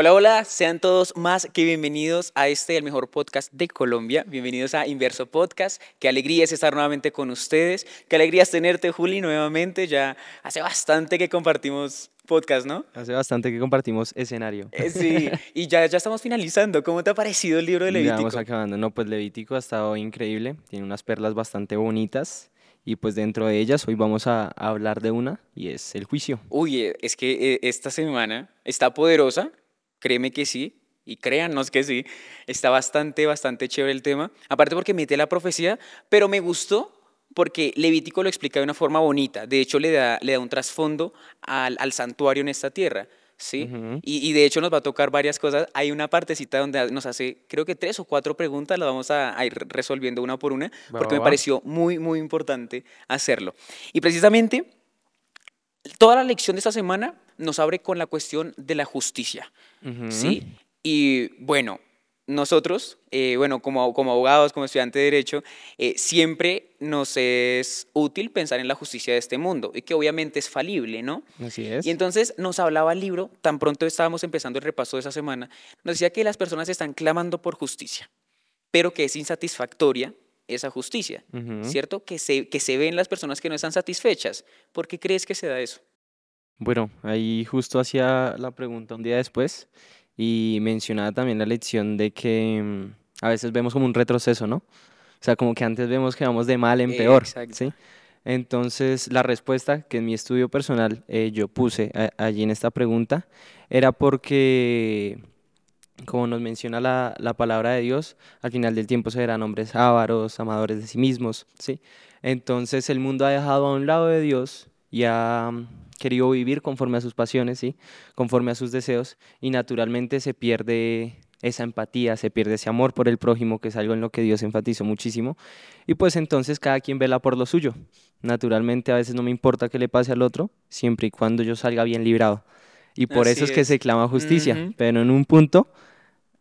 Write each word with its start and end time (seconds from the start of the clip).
Hola, 0.00 0.14
hola, 0.14 0.44
sean 0.46 0.80
todos 0.80 1.14
más 1.14 1.46
que 1.52 1.62
bienvenidos 1.62 2.32
a 2.34 2.48
este, 2.48 2.74
el 2.78 2.82
mejor 2.82 3.10
podcast 3.10 3.52
de 3.52 3.68
Colombia. 3.68 4.24
Bienvenidos 4.26 4.74
a 4.74 4.86
Inverso 4.86 5.26
Podcast. 5.26 5.78
Qué 5.98 6.08
alegría 6.08 6.42
es 6.44 6.52
estar 6.52 6.72
nuevamente 6.72 7.12
con 7.12 7.28
ustedes. 7.28 7.86
Qué 8.08 8.16
alegría 8.16 8.44
es 8.44 8.50
tenerte, 8.50 8.92
Juli, 8.92 9.20
nuevamente. 9.20 9.86
Ya 9.88 10.16
hace 10.42 10.62
bastante 10.62 11.18
que 11.18 11.28
compartimos 11.28 12.10
podcast, 12.24 12.66
¿no? 12.66 12.86
Hace 12.94 13.12
bastante 13.12 13.52
que 13.52 13.58
compartimos 13.58 14.14
escenario. 14.16 14.70
Eh, 14.72 14.88
sí, 14.88 15.28
y 15.52 15.66
ya, 15.66 15.84
ya 15.84 15.98
estamos 15.98 16.22
finalizando. 16.22 16.82
¿Cómo 16.82 17.04
te 17.04 17.10
ha 17.10 17.14
parecido 17.14 17.58
el 17.58 17.66
libro 17.66 17.84
de 17.84 17.92
Levítico? 17.92 18.16
Ya 18.16 18.22
vamos 18.22 18.36
acabando. 18.36 18.78
No, 18.78 18.92
pues 18.92 19.06
Levítico 19.06 19.54
ha 19.54 19.58
estado 19.58 19.98
increíble. 19.98 20.56
Tiene 20.70 20.82
unas 20.82 21.02
perlas 21.02 21.34
bastante 21.34 21.76
bonitas. 21.76 22.50
Y 22.86 22.96
pues 22.96 23.16
dentro 23.16 23.48
de 23.48 23.58
ellas 23.58 23.86
hoy 23.86 23.96
vamos 23.96 24.26
a, 24.26 24.48
hablar 24.56 25.02
de 25.02 25.10
una 25.10 25.40
y 25.54 25.68
es 25.68 25.94
el 25.94 26.04
juicio. 26.04 26.40
Uy, 26.48 26.84
eh, 26.84 26.96
es 27.02 27.16
que 27.16 27.52
eh, 27.52 27.60
esta 27.64 27.90
semana 27.90 28.48
está 28.64 28.94
poderosa 28.94 29.52
Créeme 30.00 30.32
que 30.32 30.44
sí, 30.44 30.80
y 31.04 31.16
créannos 31.16 31.70
que 31.70 31.82
sí, 31.82 32.04
está 32.46 32.70
bastante, 32.70 33.26
bastante 33.26 33.68
chévere 33.68 33.92
el 33.92 34.02
tema. 34.02 34.30
Aparte 34.48 34.74
porque 34.74 34.94
mete 34.94 35.16
la 35.16 35.28
profecía, 35.28 35.78
pero 36.08 36.28
me 36.28 36.40
gustó 36.40 36.92
porque 37.34 37.72
Levítico 37.76 38.22
lo 38.22 38.28
explica 38.28 38.60
de 38.60 38.64
una 38.64 38.74
forma 38.74 39.00
bonita. 39.00 39.46
De 39.46 39.60
hecho, 39.60 39.78
le 39.78 39.92
da, 39.92 40.18
le 40.20 40.32
da 40.32 40.38
un 40.38 40.48
trasfondo 40.48 41.12
al, 41.42 41.76
al 41.78 41.92
santuario 41.92 42.40
en 42.40 42.48
esta 42.48 42.70
tierra. 42.70 43.08
¿sí? 43.36 43.70
y, 44.02 44.28
y, 44.28 44.32
de 44.34 44.44
hecho 44.44 44.60
nos 44.60 44.70
va 44.70 44.78
a 44.78 44.82
tocar 44.82 45.10
varias 45.10 45.38
cosas. 45.38 45.66
Hay 45.72 45.90
una 45.90 46.08
partecita 46.08 46.58
donde 46.58 46.90
nos 46.90 47.06
hace, 47.06 47.38
creo 47.48 47.64
que 47.64 47.74
tres 47.74 47.98
o 47.98 48.04
cuatro 48.04 48.36
preguntas, 48.36 48.78
las 48.78 48.86
vamos 48.86 49.10
a, 49.10 49.36
a 49.38 49.46
ir 49.46 49.54
resolviendo 49.68 50.22
una 50.22 50.38
por 50.38 50.52
una, 50.52 50.70
porque 50.92 51.14
me 51.14 51.22
pareció 51.22 51.62
muy, 51.64 51.98
muy 51.98 52.18
importante 52.18 52.84
hacerlo. 53.08 53.54
Y 53.94 54.00
precisamente, 54.02 54.70
toda 55.98 56.16
la 56.16 56.24
lección 56.24 56.54
de 56.56 56.58
esta 56.58 56.72
semana 56.72 57.14
nos 57.40 57.58
abre 57.58 57.80
con 57.80 57.98
la 57.98 58.06
cuestión 58.06 58.54
de 58.56 58.74
la 58.74 58.84
justicia. 58.84 59.52
¿sí? 60.10 60.44
Y 60.82 61.28
bueno, 61.42 61.80
nosotros, 62.30 62.98
eh, 63.10 63.34
bueno, 63.36 63.60
como, 63.60 63.92
como 63.92 64.12
abogados, 64.12 64.52
como 64.52 64.64
estudiantes 64.64 65.00
de 65.00 65.04
Derecho, 65.04 65.42
eh, 65.78 65.94
siempre 65.96 66.76
nos 66.78 67.16
es 67.16 67.88
útil 67.92 68.30
pensar 68.30 68.60
en 68.60 68.68
la 68.68 68.74
justicia 68.74 69.12
de 69.12 69.18
este 69.18 69.36
mundo 69.36 69.72
y 69.74 69.82
que 69.82 69.94
obviamente 69.94 70.38
es 70.38 70.48
falible, 70.48 71.02
¿no? 71.02 71.24
Así 71.44 71.66
es. 71.66 71.84
Y 71.84 71.90
entonces 71.90 72.34
nos 72.38 72.60
hablaba 72.60 72.92
el 72.92 73.00
libro, 73.00 73.30
tan 73.42 73.58
pronto 73.58 73.84
estábamos 73.84 74.22
empezando 74.22 74.58
el 74.58 74.64
repaso 74.64 74.96
de 74.96 75.00
esa 75.00 75.12
semana, 75.12 75.50
nos 75.82 75.94
decía 75.94 76.10
que 76.10 76.22
las 76.22 76.36
personas 76.36 76.68
están 76.68 76.94
clamando 76.94 77.42
por 77.42 77.56
justicia, 77.56 78.10
pero 78.70 78.94
que 78.94 79.04
es 79.04 79.16
insatisfactoria 79.16 80.14
esa 80.46 80.70
justicia, 80.70 81.24
¿cierto? 81.62 82.04
Que 82.04 82.18
se, 82.18 82.48
que 82.48 82.60
se 82.60 82.76
ven 82.76 82.96
las 82.96 83.08
personas 83.08 83.40
que 83.40 83.48
no 83.48 83.54
están 83.54 83.72
satisfechas. 83.72 84.44
¿Por 84.72 84.88
qué 84.88 84.98
crees 84.98 85.24
que 85.24 85.34
se 85.34 85.46
da 85.46 85.60
eso? 85.60 85.80
Bueno, 86.62 86.90
ahí 87.02 87.46
justo 87.46 87.80
hacía 87.80 88.34
la 88.38 88.50
pregunta 88.50 88.94
un 88.94 89.02
día 89.02 89.16
después 89.16 89.66
y 90.14 90.58
mencionaba 90.60 91.10
también 91.10 91.38
la 91.38 91.46
lección 91.46 91.96
de 91.96 92.10
que 92.12 92.60
mm, 92.62 93.24
a 93.24 93.30
veces 93.30 93.50
vemos 93.50 93.72
como 93.72 93.86
un 93.86 93.94
retroceso, 93.94 94.46
¿no? 94.46 94.56
O 94.56 95.22
sea, 95.22 95.36
como 95.36 95.54
que 95.54 95.64
antes 95.64 95.88
vemos 95.88 96.14
que 96.14 96.26
vamos 96.26 96.46
de 96.46 96.58
mal 96.58 96.82
en 96.82 96.94
peor, 96.94 97.24
¿sí? 97.26 97.72
Entonces, 98.26 99.10
la 99.10 99.22
respuesta 99.22 99.80
que 99.80 99.98
en 99.98 100.04
mi 100.04 100.12
estudio 100.12 100.50
personal 100.50 101.02
eh, 101.08 101.30
yo 101.32 101.48
puse 101.48 101.92
allí 102.18 102.42
en 102.42 102.50
esta 102.50 102.70
pregunta 102.70 103.26
era 103.70 103.92
porque, 103.92 105.18
como 106.04 106.26
nos 106.26 106.42
menciona 106.42 106.78
la, 106.78 107.14
la, 107.18 107.32
palabra 107.32 107.70
de 107.70 107.80
Dios, 107.80 108.18
al 108.42 108.52
final 108.52 108.74
del 108.74 108.86
tiempo 108.86 109.10
serán 109.10 109.42
hombres 109.42 109.74
ávaros, 109.74 110.38
amadores 110.38 110.82
de 110.82 110.86
sí 110.86 110.98
mismos, 110.98 111.46
¿sí? 111.58 111.80
Entonces, 112.20 112.90
el 112.90 113.00
mundo 113.00 113.24
ha 113.24 113.30
dejado 113.30 113.66
a 113.66 113.74
un 113.74 113.86
lado 113.86 114.08
de 114.08 114.20
Dios 114.20 114.68
y 114.90 115.04
ha 115.04 115.50
querido 116.00 116.30
vivir 116.30 116.62
conforme 116.62 116.98
a 116.98 117.00
sus 117.00 117.14
pasiones, 117.14 117.60
¿sí? 117.60 117.76
conforme 118.16 118.50
a 118.50 118.54
sus 118.56 118.72
deseos, 118.72 119.18
y 119.40 119.50
naturalmente 119.50 120.18
se 120.18 120.34
pierde 120.34 121.14
esa 121.42 121.62
empatía, 121.62 122.16
se 122.16 122.30
pierde 122.30 122.54
ese 122.54 122.68
amor 122.68 122.92
por 122.92 123.06
el 123.06 123.18
prójimo, 123.18 123.60
que 123.60 123.68
es 123.68 123.76
algo 123.76 123.94
en 123.94 124.00
lo 124.00 124.10
que 124.10 124.22
Dios 124.22 124.42
enfatizó 124.42 124.84
muchísimo, 124.84 125.36
y 125.86 125.94
pues 125.94 126.16
entonces 126.16 126.58
cada 126.58 126.80
quien 126.80 126.98
vela 126.98 127.20
por 127.20 127.36
lo 127.36 127.46
suyo. 127.46 127.74
Naturalmente 128.22 128.92
a 128.92 128.96
veces 128.96 129.14
no 129.14 129.22
me 129.22 129.30
importa 129.30 129.68
qué 129.68 129.78
le 129.78 129.88
pase 129.88 130.12
al 130.12 130.22
otro, 130.22 130.50
siempre 130.68 131.06
y 131.06 131.10
cuando 131.10 131.42
yo 131.42 131.54
salga 131.54 131.84
bien 131.84 132.02
librado. 132.02 132.44
Y 132.96 133.06
por 133.06 133.28
eso 133.28 133.44
es, 133.44 133.52
que 133.52 133.64
se 133.64 133.78
clama 133.78 134.08
justicia, 134.08 134.72
pero 134.76 135.00
en 135.00 135.10
un 135.10 135.24
punto 135.24 135.68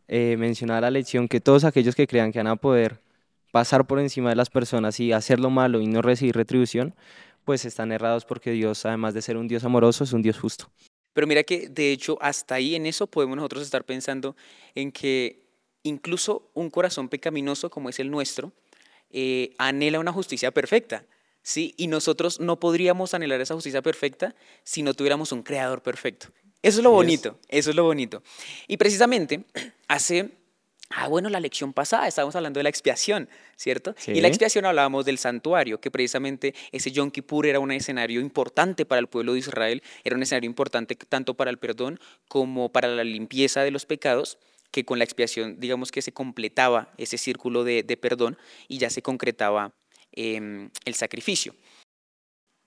eh, 0.07 0.35
mencionar 0.37 0.81
la 0.81 0.89
lección 0.89 1.27
que 1.27 1.39
todos 1.39 1.63
aquellos 1.63 1.95
que 1.95 2.07
crean 2.07 2.31
que 2.31 2.39
van 2.39 2.47
a 2.47 2.55
poder 2.55 2.99
pasar 3.51 3.85
por 3.85 3.99
encima 3.99 4.29
de 4.29 4.35
las 4.35 4.49
personas 4.49 4.99
y 4.99 5.11
hacer 5.11 5.39
lo 5.39 5.49
malo 5.49 5.81
y 5.81 5.87
no 5.87 6.01
recibir 6.01 6.35
retribución, 6.35 6.95
pues 7.49 7.65
están 7.65 7.91
errados 7.91 8.25
porque 8.25 8.51
Dios, 8.51 8.85
además 8.85 9.15
de 9.15 9.23
ser 9.23 9.35
un 9.35 9.47
Dios 9.47 9.63
amoroso, 9.63 10.03
es 10.03 10.13
un 10.13 10.21
Dios 10.21 10.37
justo. 10.37 10.69
Pero 11.13 11.25
mira 11.25 11.41
que 11.41 11.67
de 11.67 11.91
hecho 11.91 12.19
hasta 12.21 12.53
ahí 12.53 12.75
en 12.75 12.85
eso 12.85 13.07
podemos 13.07 13.37
nosotros 13.37 13.63
estar 13.63 13.83
pensando 13.85 14.35
en 14.75 14.91
que 14.91 15.47
incluso 15.81 16.51
un 16.53 16.69
corazón 16.69 17.09
pecaminoso 17.09 17.71
como 17.71 17.89
es 17.89 17.99
el 17.99 18.11
nuestro 18.11 18.51
eh, 19.09 19.55
anhela 19.57 19.99
una 19.99 20.13
justicia 20.13 20.51
perfecta. 20.51 21.07
¿sí? 21.41 21.73
Y 21.75 21.87
nosotros 21.87 22.39
no 22.39 22.59
podríamos 22.59 23.15
anhelar 23.15 23.41
esa 23.41 23.55
justicia 23.55 23.81
perfecta 23.81 24.35
si 24.61 24.83
no 24.83 24.93
tuviéramos 24.93 25.31
un 25.31 25.41
creador 25.41 25.81
perfecto. 25.81 26.27
Eso 26.61 26.81
es 26.81 26.83
lo 26.83 26.91
bonito, 26.91 27.39
eso 27.47 27.71
es 27.71 27.75
lo 27.75 27.83
bonito. 27.83 28.21
Y 28.67 28.77
precisamente 28.77 29.43
hace 29.87 30.37
Ah, 30.91 31.07
bueno, 31.07 31.29
la 31.29 31.39
lección 31.39 31.71
pasada 31.71 32.07
estábamos 32.07 32.35
hablando 32.35 32.59
de 32.59 32.63
la 32.63 32.69
expiación, 32.69 33.29
¿cierto? 33.55 33.93
Y 34.07 34.21
la 34.21 34.27
expiación 34.27 34.65
hablábamos 34.65 35.05
del 35.05 35.19
santuario, 35.19 35.79
que 35.79 35.91
precisamente 35.91 36.55
ese 36.71 36.91
Yom 36.91 37.11
Kippur 37.11 37.45
era 37.45 37.59
un 37.59 37.71
escenario 37.71 38.19
importante 38.19 38.87
para 38.87 38.99
el 38.99 39.05
pueblo 39.05 39.33
de 39.33 39.39
Israel, 39.39 39.83
era 40.03 40.15
un 40.15 40.23
escenario 40.23 40.49
importante 40.49 40.95
tanto 40.95 41.35
para 41.35 41.51
el 41.51 41.59
perdón 41.59 41.99
como 42.27 42.71
para 42.71 42.87
la 42.87 43.03
limpieza 43.03 43.61
de 43.61 43.69
los 43.69 43.85
pecados, 43.85 44.39
que 44.71 44.83
con 44.83 44.97
la 44.97 45.03
expiación, 45.03 45.59
digamos 45.59 45.91
que 45.91 46.01
se 46.01 46.11
completaba 46.11 46.91
ese 46.97 47.19
círculo 47.19 47.63
de, 47.63 47.83
perdón 48.01 48.37
y 48.67 48.79
ya 48.79 48.89
se 48.89 49.03
concretaba 49.03 49.71
em, 50.11 50.71
el 50.85 50.95
sacrificio. 50.95 51.53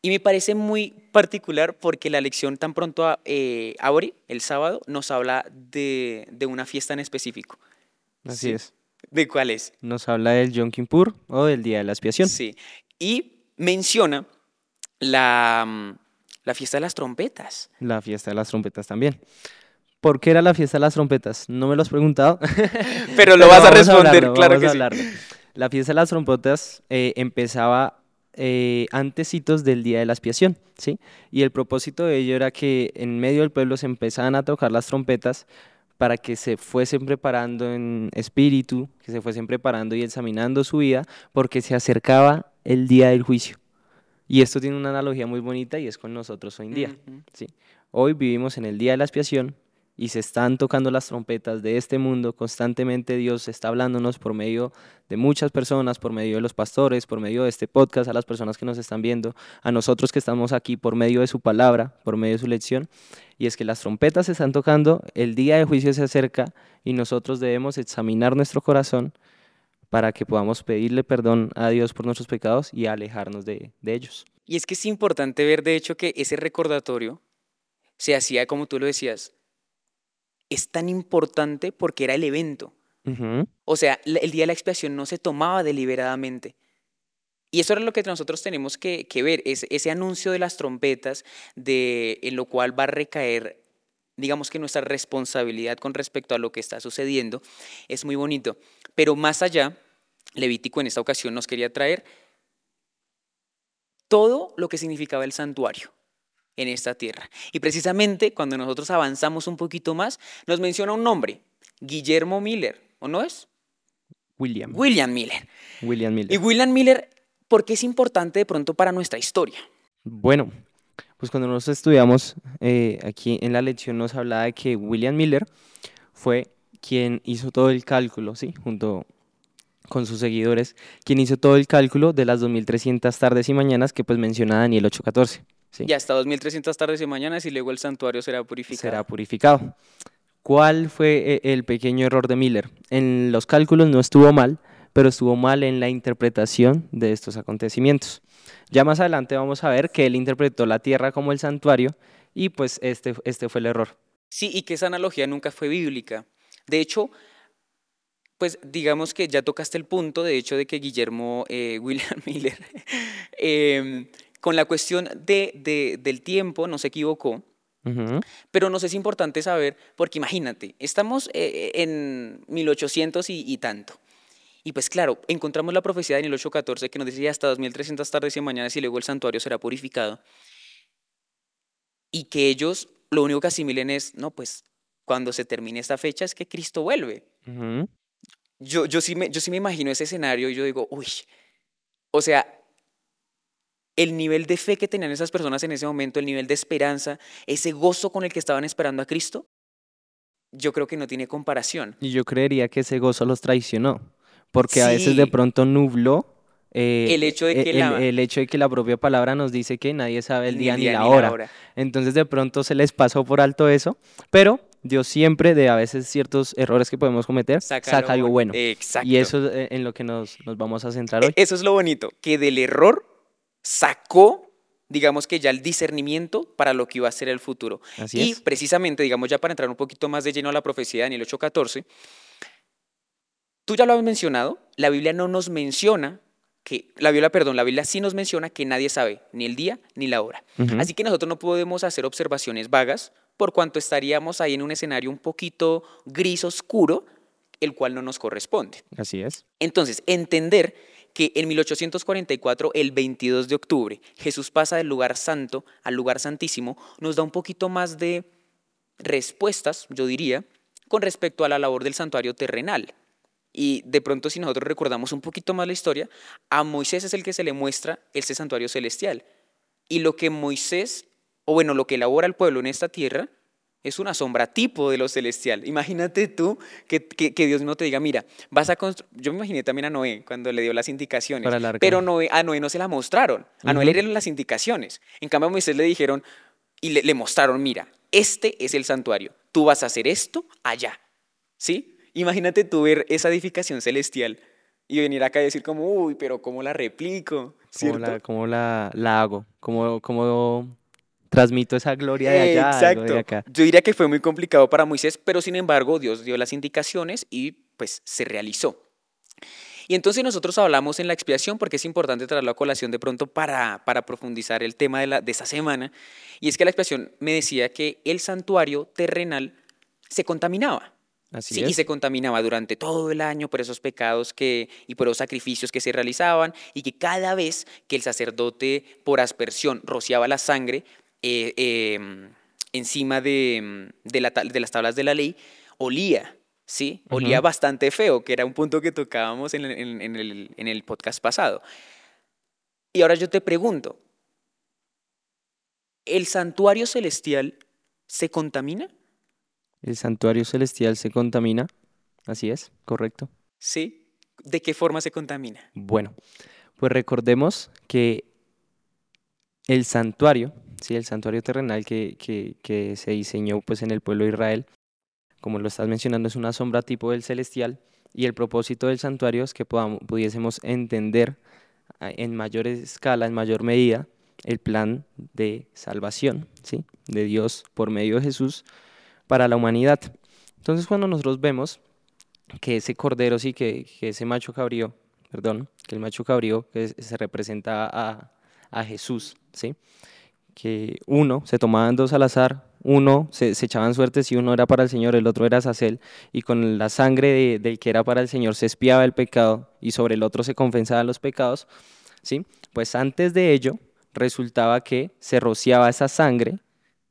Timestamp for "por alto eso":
213.24-213.98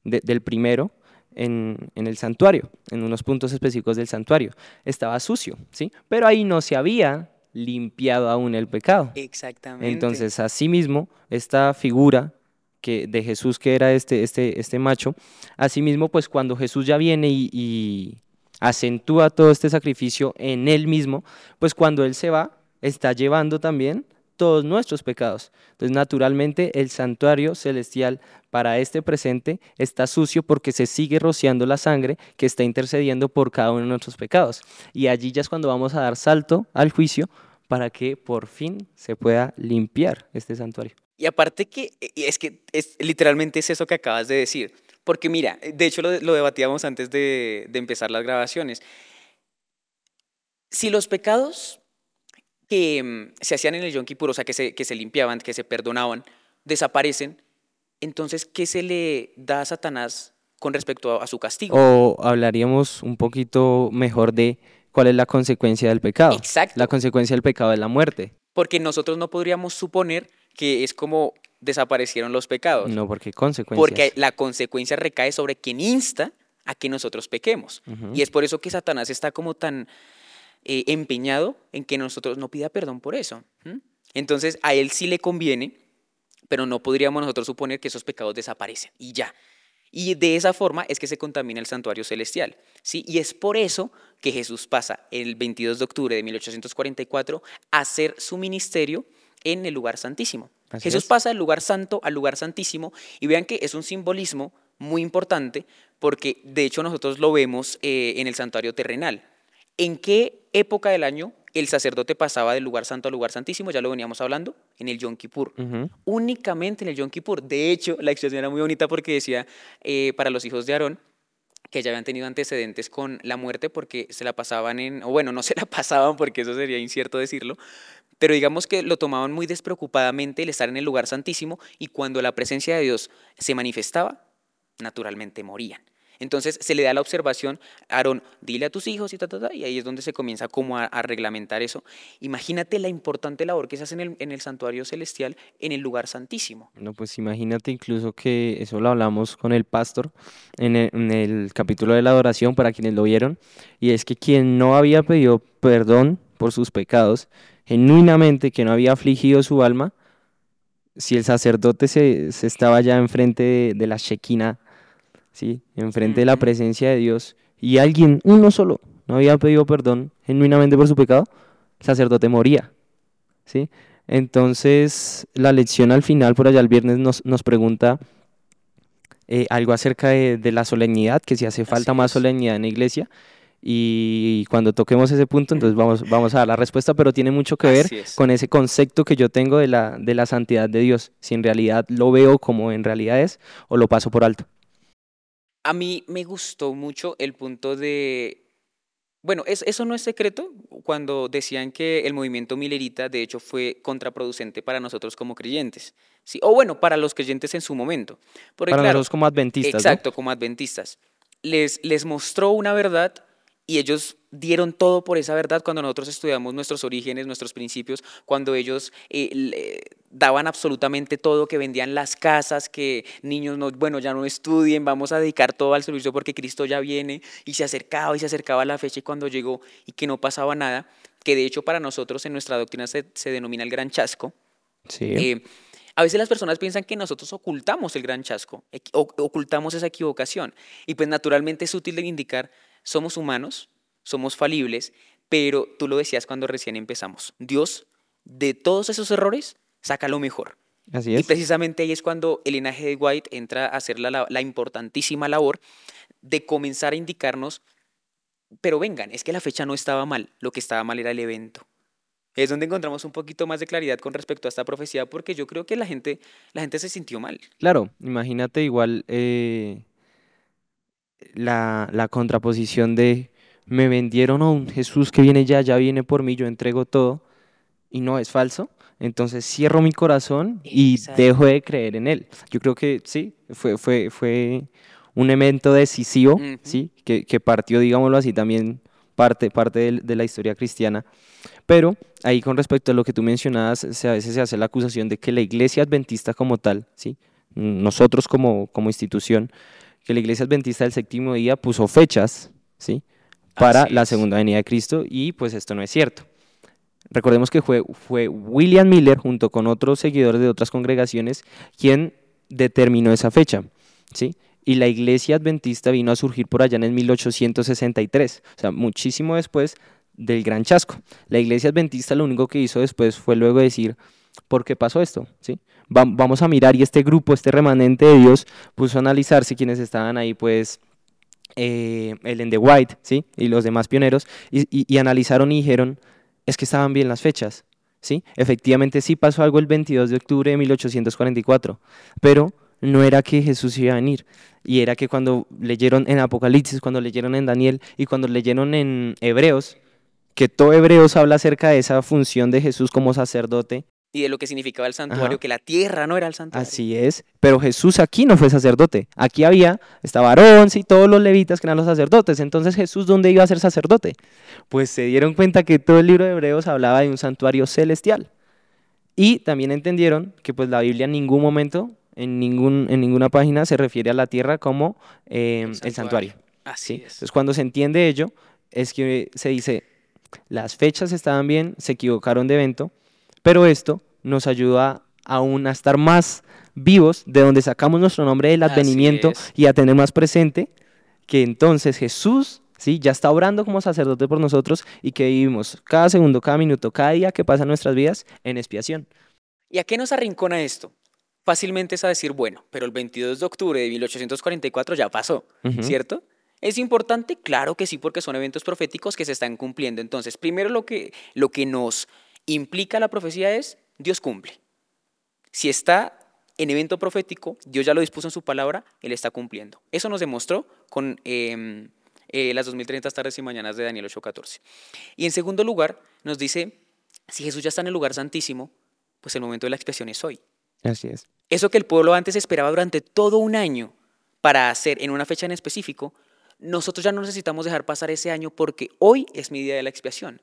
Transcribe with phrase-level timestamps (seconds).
[0.04, 0.92] del primero
[1.36, 4.52] en, el santuario, en unos puntos específicos del santuario.
[4.84, 5.92] Estaba sucio, ¿sí?
[6.10, 9.12] Pero ahí no se había limpiado aún el pecado.
[9.16, 9.92] Exactamente.
[9.92, 12.34] Entonces, asimismo, esta figura
[12.82, 15.16] que, de Jesús que era este, este, este macho,
[15.58, 18.18] asimismo, pues cuando Jesús ya viene y, y
[18.60, 21.24] acentúa todo este sacrificio en él mismo,
[21.60, 24.06] pues cuando él se va, está llevando también
[24.42, 25.52] todos nuestros pecados.
[25.74, 28.20] Entonces, naturalmente, el santuario celestial
[28.50, 33.52] para este presente está sucio porque se sigue rociando la sangre que está intercediendo por
[33.52, 34.62] cada uno de nuestros pecados.
[34.94, 37.30] Y allí ya es cuando vamos a dar salto al juicio
[37.68, 40.96] para que por fin se pueda limpiar este santuario.
[41.22, 44.74] Y aparte que es que es, literalmente es eso que acabas de decir.
[45.04, 48.82] Porque mira, de hecho lo, debatíamos antes de, de empezar las grabaciones.
[50.72, 51.80] Si los pecados
[52.68, 55.38] que mm, se hacían en el Yom Kippur, o sea, que se, que se limpiaban,
[55.38, 56.26] que se perdonaban,
[56.66, 57.40] desaparecen,
[58.00, 61.78] entonces, ¿qué se le da a Satanás con respecto a, su castigo?
[61.78, 64.58] O hablaríamos un poquito mejor de
[64.92, 66.36] cuál es la consecuencia del pecado.
[66.36, 66.74] Exacto.
[66.78, 68.34] La consecuencia del pecado es la muerte.
[68.54, 72.90] Porque nosotros no podríamos suponer que es como desaparecieron los pecados.
[72.90, 73.80] No, porque consecuencias.
[73.80, 76.34] Porque la consecuencia recae sobre quien insta
[76.66, 77.84] a que nosotros pequemos.
[78.14, 79.88] Y es por eso que Satanás está como tan
[80.64, 83.44] eh, empeñado en que nosotros no pida perdón por eso.
[84.14, 85.78] Entonces a él sí le conviene,
[86.48, 89.34] pero no podríamos nosotros suponer que esos pecados desaparecen y ya.
[89.92, 92.56] Y de esa forma es que se contamina el santuario celestial.
[92.82, 93.04] ¿sí?
[93.08, 93.92] Y es por eso
[94.22, 99.06] que Jesús pasa el 22 de octubre de 1844 a hacer su ministerio
[99.44, 100.50] en el lugar santísimo.
[100.80, 105.02] Jesús pasa del lugar santo al lugar santísimo y vean que es un simbolismo muy
[105.02, 105.66] importante
[106.00, 109.24] porque de hecho nosotros lo vemos eh, en el santuario terrenal.
[109.78, 113.72] ¿En qué época del año el sacerdote pasaba del lugar santo al lugar santísimo?
[113.72, 115.54] Ya lo veníamos hablando, en el Yom Kippur.
[116.06, 117.44] Únicamente en el Yom Kippur.
[117.44, 119.46] De hecho, la expresión era muy bonita porque decía
[119.84, 121.00] eh, para los hijos de Aarón,
[121.70, 125.32] que ya habían tenido antecedentes con la muerte porque se la pasaban en, o bueno,
[125.32, 127.58] no se la pasaban porque eso sería incierto decirlo,
[128.22, 132.22] pero digamos que lo tomaban muy despreocupadamente el estar en el lugar santísimo y cuando
[132.22, 133.10] la presencia de Dios
[133.40, 134.28] se manifestaba,
[134.78, 135.82] naturalmente morían.
[136.20, 137.60] Entonces se le da la observación,
[137.90, 140.88] Aarón, dile a tus hijos y ta, y ahí es donde se comienza como a,
[141.02, 141.84] reglamentar eso.
[142.20, 146.70] Imagínate la importante labor que se hace en el, santuario celestial, en el lugar santísimo.
[146.76, 150.12] No, pues imagínate incluso que eso lo hablamos con el pastor
[150.60, 153.40] en el, en el capítulo de la adoración, para quienes lo vieron,
[153.80, 157.28] y es que quien no había pedido perdón por sus pecados,
[157.66, 159.94] genuinamente que no había afligido su alma,
[160.98, 164.60] si el sacerdote se, estaba ya enfrente de, de la Shekinah,
[165.32, 165.62] ¿sí?
[165.76, 170.78] enfrente de la presencia de Dios, y alguien, uno solo, no había pedido perdón genuinamente
[170.78, 171.26] por su pecado,
[171.80, 172.72] el sacerdote moría.
[173.46, 173.70] ¿sí?
[174.08, 178.00] Entonces, la lección al final, por allá el viernes, nos, nos pregunta
[179.28, 183.10] eh, algo acerca de, la solemnidad, que si hace falta más solemnidad en la iglesia.
[183.62, 187.58] Y cuando toquemos ese punto, entonces vamos, vamos a dar la respuesta, pero tiene mucho
[187.58, 191.12] que ver con ese concepto que yo tengo de la, de la santidad de Dios,
[191.20, 194.46] si en realidad lo veo como en realidad es o lo paso por alto.
[195.64, 198.48] A mí me gustó mucho el punto de...
[199.24, 200.52] Bueno, eso no es secreto
[200.84, 205.94] cuando decían que el movimiento milerita de hecho fue contraproducente para nosotros como creyentes.
[206.24, 206.40] ¿sí?
[206.42, 208.18] O bueno, para los creyentes en su momento.
[208.56, 209.86] para nosotros como adventistas.
[209.86, 210.98] Exacto, como adventistas.
[211.44, 213.14] Les, les mostró una verdad
[213.68, 218.56] y ellos dieron todo por esa verdad cuando nosotros estudiamos nuestros orígenes, nuestros principios, cuando
[218.56, 224.26] ellos eh, daban absolutamente todo, que vendían las casas, que niños, no, bueno, ya no
[224.26, 228.20] estudien, vamos a dedicar todo al servicio porque Cristo ya viene, y se acercaba y
[228.20, 230.90] se acercaba la fecha y cuando llegó y que no pasaba nada,
[231.24, 234.34] que de hecho para nosotros en nuestra doctrina se, denomina el gran chasco.
[234.88, 235.06] Sí.
[235.06, 235.44] Eh,
[235.96, 238.64] a veces las personas piensan que nosotros ocultamos el gran chasco,
[238.94, 240.56] ocultamos esa equivocación.
[240.86, 242.50] Y pues naturalmente es útil de indicar
[242.84, 243.70] somos humanos,
[244.04, 244.94] somos falibles,
[245.30, 247.34] pero tú lo decías cuando recién empezamos.
[247.40, 247.88] Dios,
[248.26, 250.58] de todos esos errores, saca lo mejor.
[250.92, 251.22] Así es.
[251.22, 255.30] Y precisamente ahí es cuando el linaje de White entra a hacer la, la importantísima
[255.30, 255.60] labor
[256.22, 257.62] de comenzar a indicarnos,
[258.60, 261.20] pero vengan, es que la fecha no estaba mal, lo que estaba mal era el
[261.20, 261.66] evento.
[262.36, 265.48] Es donde encontramos un poquito más de claridad con respecto a esta profecía, porque yo
[265.48, 266.20] creo que la gente,
[266.54, 267.40] la gente se sintió mal.
[267.58, 269.84] Claro, imagínate igual eh,
[271.34, 273.32] la, contraposición de
[273.66, 277.24] me vendieron a un Jesús que viene ya, ya viene por mí, yo entrego todo
[277.90, 278.70] y no es falso.
[279.00, 282.28] Entonces cierro mi corazón y dejo de creer en él.
[282.52, 284.64] Yo creo que sí, fue, fue, fue
[285.16, 286.92] un evento decisivo, ¿sí?
[287.04, 288.80] Que, que, partió, digámoslo así, también
[289.16, 291.04] parte, parte de, de la historia cristiana.
[291.66, 294.66] Pero ahí con respecto a lo que tú mencionabas, se- a veces se hace la
[294.66, 297.18] acusación de que la iglesia adventista como tal, ¿sí?
[297.56, 299.52] nosotros como, como institución,
[300.04, 303.04] que la iglesia adventista del séptimo día puso fechas ¿sí?
[303.56, 306.24] para la segunda venida de Cristo y pues esto no es cierto.
[307.10, 311.44] Recordemos que fue, fue William Miller junto con otros seguidores de otras congregaciones
[311.78, 312.14] quien
[312.50, 313.64] determinó esa fecha,
[314.14, 314.36] ¿sí?
[314.64, 319.36] Y la iglesia adventista vino a surgir por allá en el 1863, o sea, muchísimo
[319.36, 319.76] después
[320.14, 321.02] del gran chasco.
[321.28, 323.98] La iglesia adventista lo único que hizo después fue luego decir,
[324.48, 325.28] ¿por qué pasó esto?
[325.40, 325.60] ¿Sí?
[325.96, 329.80] Va- vamos a mirar y este grupo, este remanente de Dios, puso a analizarse quienes
[329.80, 330.80] estaban ahí, pues,
[331.56, 333.26] eh, Ellen de White, ¿sí?
[333.36, 336.00] Y los demás pioneros, y, y- y analizaron y dijeron,
[336.46, 337.66] es que estaban bien las fechas,
[338.00, 338.24] ¿sí?
[338.38, 341.80] Efectivamente sí pasó algo el 22 de octubre de 1844,
[342.22, 344.26] pero no era que Jesús iba a venir,
[344.64, 349.16] y era que cuando leyeron en Apocalipsis, cuando leyeron en Daniel y cuando leyeron en
[349.22, 349.78] Hebreos,
[350.36, 353.84] que todo Hebreos habla acerca de esa función de Jesús como sacerdote,
[354.14, 355.38] Y de lo que significaba el santuario, Ajá.
[355.38, 356.68] que la tierra no era el santuario.
[356.68, 359.08] Así es, pero Jesús aquí no fue sacerdote.
[359.16, 362.42] Aquí había, estaba Aarón, sí, todos los levitas que eran los sacerdotes.
[362.42, 364.16] Entonces Jesús, ¿dónde iba a ser sacerdote?
[364.68, 368.30] Pues se dieron cuenta que todo el libro de Hebreos hablaba de un santuario celestial.
[369.16, 373.66] Y también entendieron que pues la Biblia en ningún momento, en, ningún, en ninguna página
[373.66, 375.94] se refiere a la tierra como eh, el santuario.
[375.94, 376.34] santuario.
[376.66, 376.94] Así ¿sí?
[376.96, 377.14] es.
[377.14, 378.34] Entonces cuando se entiende ello,
[378.72, 379.84] es que se dice,
[380.50, 382.92] las fechas estaban bien, se equivocaron de evento,
[383.42, 386.44] pero esto nos ayuda aún a estar más
[386.76, 390.70] vivos de donde sacamos nuestro nombre del advenimiento y a tener más presente
[391.26, 393.00] que entonces Jesús, ¿sí?
[393.00, 397.12] Ya está obrando como sacerdote por nosotros y que vivimos cada segundo, cada minuto, cada
[397.12, 399.08] día que pasa en nuestras vidas en expiación.
[399.70, 400.92] ¿Y a qué nos arrincona esto?
[401.44, 405.46] Fácilmente es a decir, bueno, pero el 22 de octubre de 1844 ya pasó.
[405.82, 406.24] ¿cierto?
[406.60, 407.38] ¿Es importante?
[407.38, 410.02] Claro que sí, porque son eventos proféticos que se están cumpliendo.
[410.02, 412.08] Entonces, primero lo que, lo que nos
[412.46, 414.60] implica la profecía es, Dios cumple.
[415.52, 416.18] Si está
[416.58, 419.82] en evento profético, Dios ya lo dispuso en su palabra, Él está cumpliendo.
[419.92, 421.90] Eso nos demostró con em,
[422.30, 424.62] eh, las 2030 tardes y mañanas de Daniel 8:14.
[425.16, 426.80] Y en segundo lugar, nos dice,
[427.28, 428.72] si Jesús ya está en el lugar santísimo,
[429.22, 430.40] pues el momento de la expiación es hoy.
[430.84, 431.28] Así es.
[431.50, 433.94] Eso que el pueblo antes esperaba durante todo un año
[434.40, 436.14] para hacer en una fecha en específico,
[436.60, 439.90] nosotros ya no necesitamos dejar pasar ese año porque hoy es mi día de la
[439.90, 440.42] expiación.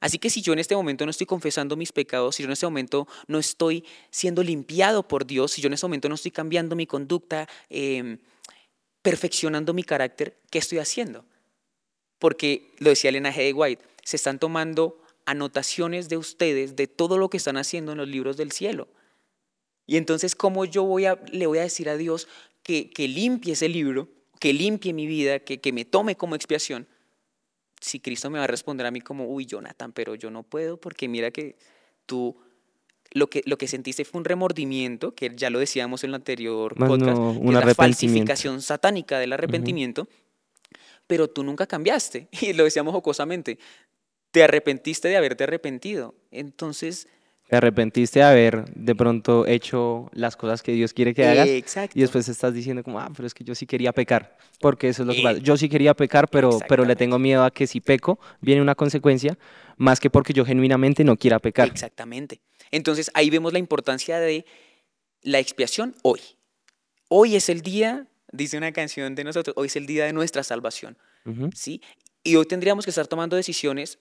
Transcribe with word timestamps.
Así 0.00 0.18
que 0.18 0.30
si 0.30 0.42
yo 0.42 0.52
en 0.52 0.58
este 0.58 0.76
momento 0.76 1.04
no 1.04 1.10
estoy 1.10 1.26
confesando 1.26 1.76
mis 1.76 1.92
pecados, 1.92 2.36
si 2.36 2.42
yo 2.42 2.48
en 2.48 2.52
este 2.52 2.66
momento 2.66 3.06
no 3.26 3.38
estoy 3.38 3.84
siendo 4.10 4.42
limpiado 4.42 5.06
por 5.06 5.26
Dios, 5.26 5.52
si 5.52 5.62
yo 5.62 5.68
en 5.68 5.74
este 5.74 5.86
momento 5.86 6.08
no 6.08 6.14
estoy 6.14 6.30
cambiando 6.30 6.76
mi 6.76 6.86
conducta, 6.86 7.48
eh, 7.70 8.18
perfeccionando 9.02 9.72
mi 9.72 9.84
carácter, 9.84 10.36
¿qué 10.50 10.58
estoy 10.58 10.78
haciendo? 10.78 11.24
Porque, 12.18 12.74
lo 12.78 12.90
decía 12.90 13.10
Elena 13.10 13.32
G. 13.32 13.36
de 13.36 13.52
White, 13.52 13.84
se 14.02 14.16
están 14.16 14.38
tomando 14.38 15.00
anotaciones 15.26 16.08
de 16.08 16.16
ustedes 16.16 16.76
de 16.76 16.86
todo 16.86 17.18
lo 17.18 17.28
que 17.28 17.36
están 17.36 17.56
haciendo 17.56 17.92
en 17.92 17.98
los 17.98 18.08
libros 18.08 18.36
del 18.36 18.52
cielo. 18.52 18.88
Y 19.86 19.96
entonces, 19.96 20.34
¿cómo 20.34 20.64
yo 20.64 20.82
voy 20.82 21.06
a, 21.06 21.20
le 21.30 21.46
voy 21.46 21.58
a 21.58 21.62
decir 21.62 21.88
a 21.88 21.96
Dios 21.96 22.26
que, 22.62 22.90
que 22.90 23.06
limpie 23.06 23.52
ese 23.52 23.68
libro, 23.68 24.08
que 24.40 24.52
limpie 24.52 24.92
mi 24.92 25.06
vida, 25.06 25.38
que, 25.38 25.60
que 25.60 25.72
me 25.72 25.84
tome 25.84 26.16
como 26.16 26.34
expiación? 26.34 26.88
Si 27.80 28.00
Cristo 28.00 28.30
me 28.30 28.38
va 28.38 28.44
a 28.44 28.48
responder 28.48 28.86
a 28.86 28.90
mí 28.90 29.00
como, 29.00 29.26
uy, 29.26 29.46
Jonathan, 29.46 29.92
pero 29.92 30.14
yo 30.14 30.30
no 30.30 30.42
puedo 30.42 30.78
porque 30.78 31.08
mira 31.08 31.30
que 31.30 31.56
tú 32.06 32.36
lo 33.12 33.30
que, 33.30 33.42
lo 33.46 33.56
que 33.56 33.68
sentiste 33.68 34.04
fue 34.04 34.18
un 34.18 34.24
remordimiento, 34.24 35.14
que 35.14 35.32
ya 35.34 35.50
lo 35.50 35.58
decíamos 35.58 36.04
en 36.04 36.10
el 36.10 36.14
anterior 36.16 36.78
Más 36.78 36.88
podcast, 36.88 37.18
no, 37.18 37.32
que 37.32 37.38
un 37.38 37.56
es 37.56 37.64
la 37.64 37.74
falsificación 37.74 38.62
satánica 38.62 39.18
del 39.18 39.32
arrepentimiento, 39.32 40.08
pero 41.06 41.28
tú 41.28 41.42
nunca 41.42 41.66
cambiaste. 41.66 42.28
Y 42.40 42.52
lo 42.52 42.64
decíamos 42.64 42.92
jocosamente, 42.92 43.58
te 44.30 44.42
arrepentiste 44.42 45.08
de 45.08 45.16
haberte 45.16 45.44
arrepentido. 45.44 46.14
Entonces, 46.30 47.08
Te 47.48 47.56
arrepentiste 47.56 48.18
de 48.18 48.24
haber 48.24 48.64
de 48.74 48.94
pronto 48.96 49.46
hecho 49.46 50.10
las 50.12 50.36
cosas 50.36 50.62
que 50.62 50.72
Dios 50.72 50.92
quiere 50.92 51.14
que 51.14 51.24
hagas. 51.24 51.48
exacto. 51.48 51.96
Y 51.96 52.02
después 52.02 52.28
estás 52.28 52.52
diciendo 52.52 52.82
como, 52.82 52.98
ah, 52.98 53.10
pero 53.14 53.26
es 53.26 53.34
que 53.34 53.44
yo 53.44 53.54
sí 53.54 53.66
quería 53.66 53.92
pecar, 53.92 54.36
porque 54.60 54.88
eso 54.88 55.02
es 55.02 55.06
lo 55.06 55.12
que 55.12 55.20
Eh, 55.20 55.22
pasa. 55.22 55.38
Yo 55.38 55.56
sí 55.56 55.68
quería 55.68 55.94
pecar, 55.94 56.28
pero, 56.28 56.58
pero 56.68 56.84
le 56.84 56.96
tengo 56.96 57.18
miedo 57.20 57.44
a 57.44 57.52
que 57.52 57.68
si 57.68 57.80
peco, 57.80 58.18
viene 58.40 58.60
una 58.60 58.74
consecuencia, 58.74 59.38
más 59.76 60.00
que 60.00 60.10
porque 60.10 60.32
yo 60.32 60.44
genuinamente 60.44 61.04
no 61.04 61.16
quiera 61.16 61.38
pecar. 61.38 61.68
Exactamente. 61.68 62.40
Entonces 62.72 63.12
ahí 63.14 63.30
vemos 63.30 63.52
la 63.52 63.60
importancia 63.60 64.18
de 64.18 64.44
la 65.22 65.38
expiación 65.38 65.94
hoy. 66.02 66.20
Hoy 67.08 67.36
es 67.36 67.48
el 67.48 67.60
día, 67.60 68.08
dice 68.32 68.58
una 68.58 68.72
canción 68.72 69.14
de 69.14 69.22
nosotros, 69.22 69.54
hoy 69.56 69.68
es 69.68 69.76
el 69.76 69.86
día 69.86 70.06
de 70.06 70.12
nuestra 70.12 70.42
salvación, 70.42 70.98
Ujú. 71.24 71.50
¿sí? 71.54 71.80
Y 72.24 72.34
hoy 72.34 72.46
tendríamos 72.46 72.84
que 72.84 72.90
estar 72.90 73.06
tomando 73.06 73.36
decisiones 73.36 74.00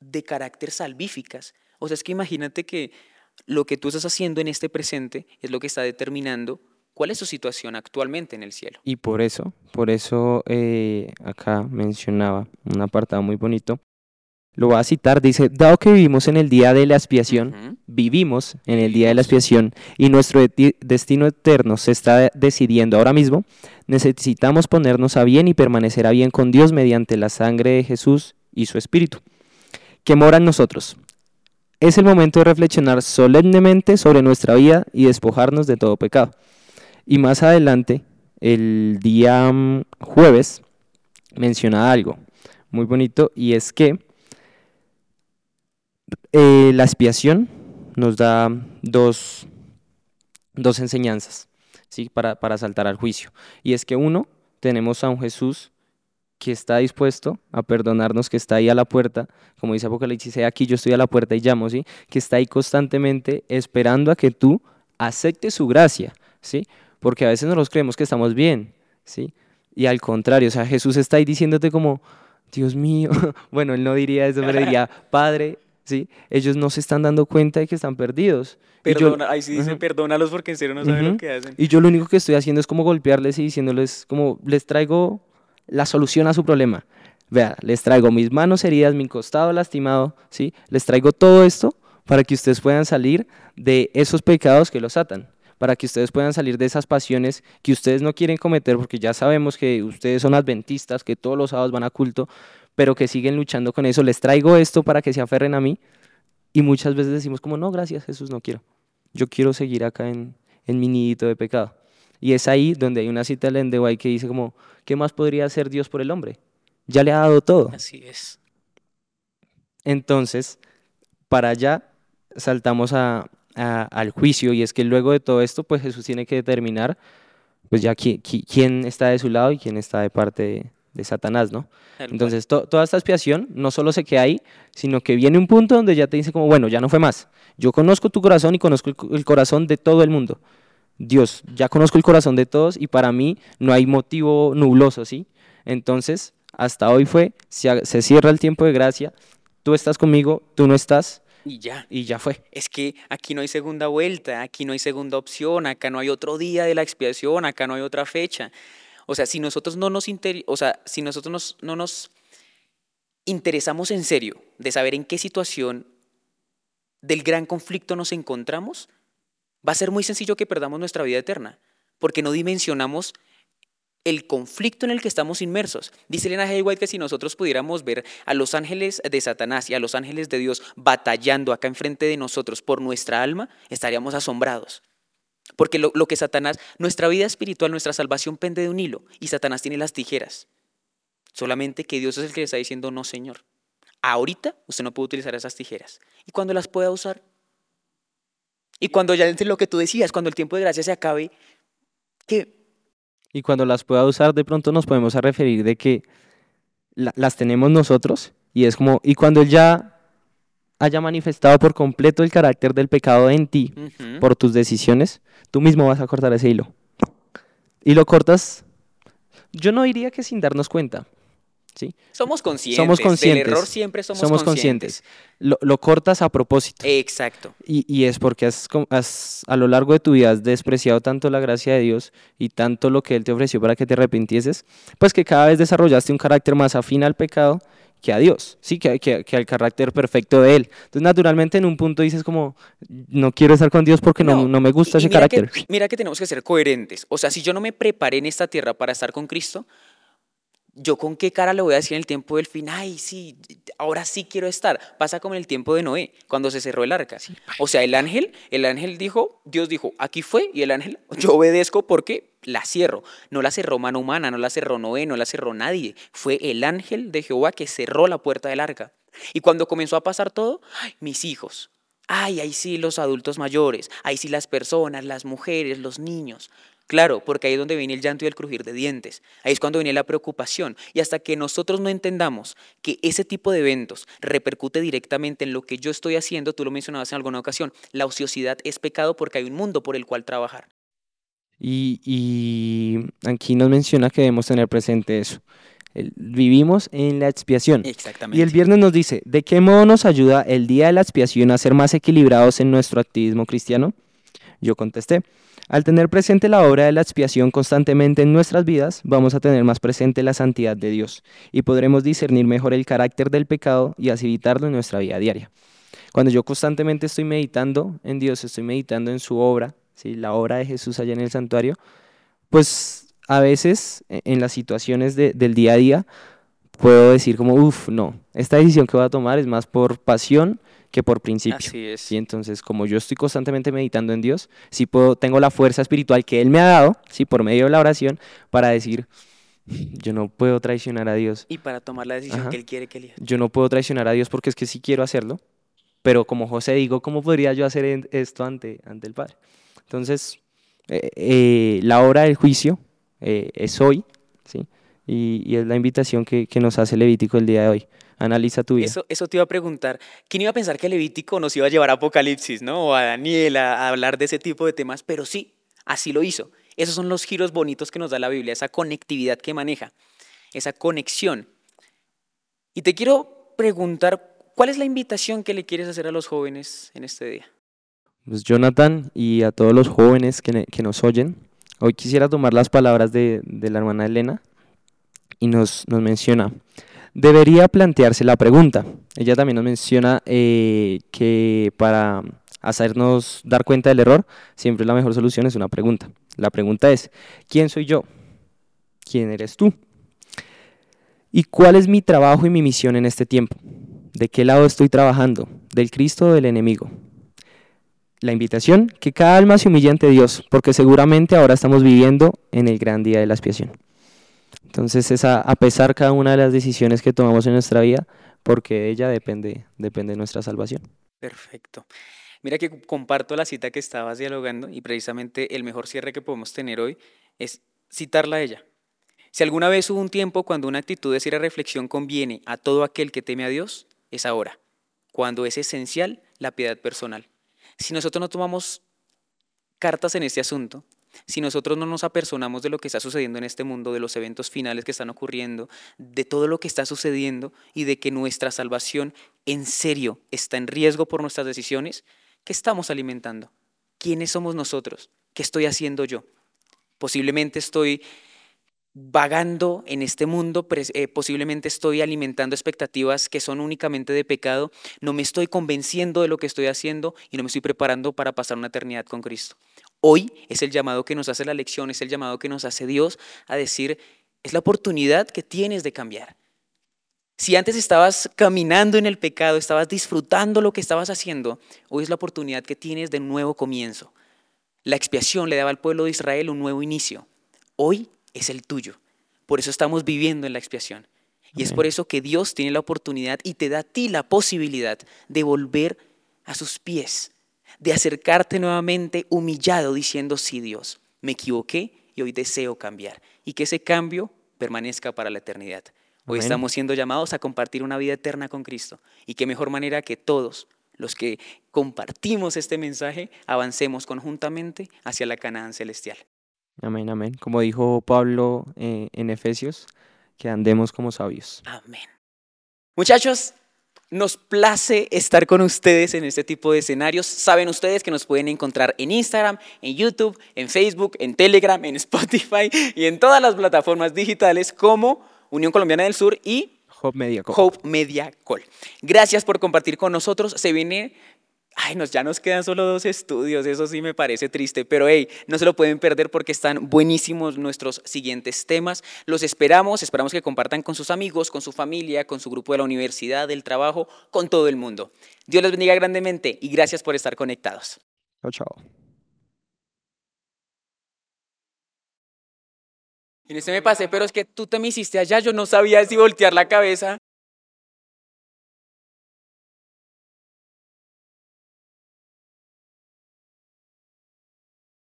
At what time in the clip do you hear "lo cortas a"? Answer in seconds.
225.60-226.28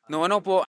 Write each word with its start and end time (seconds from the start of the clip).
No, 0.08 0.28
no 0.28 0.40
puedo. 0.42 0.64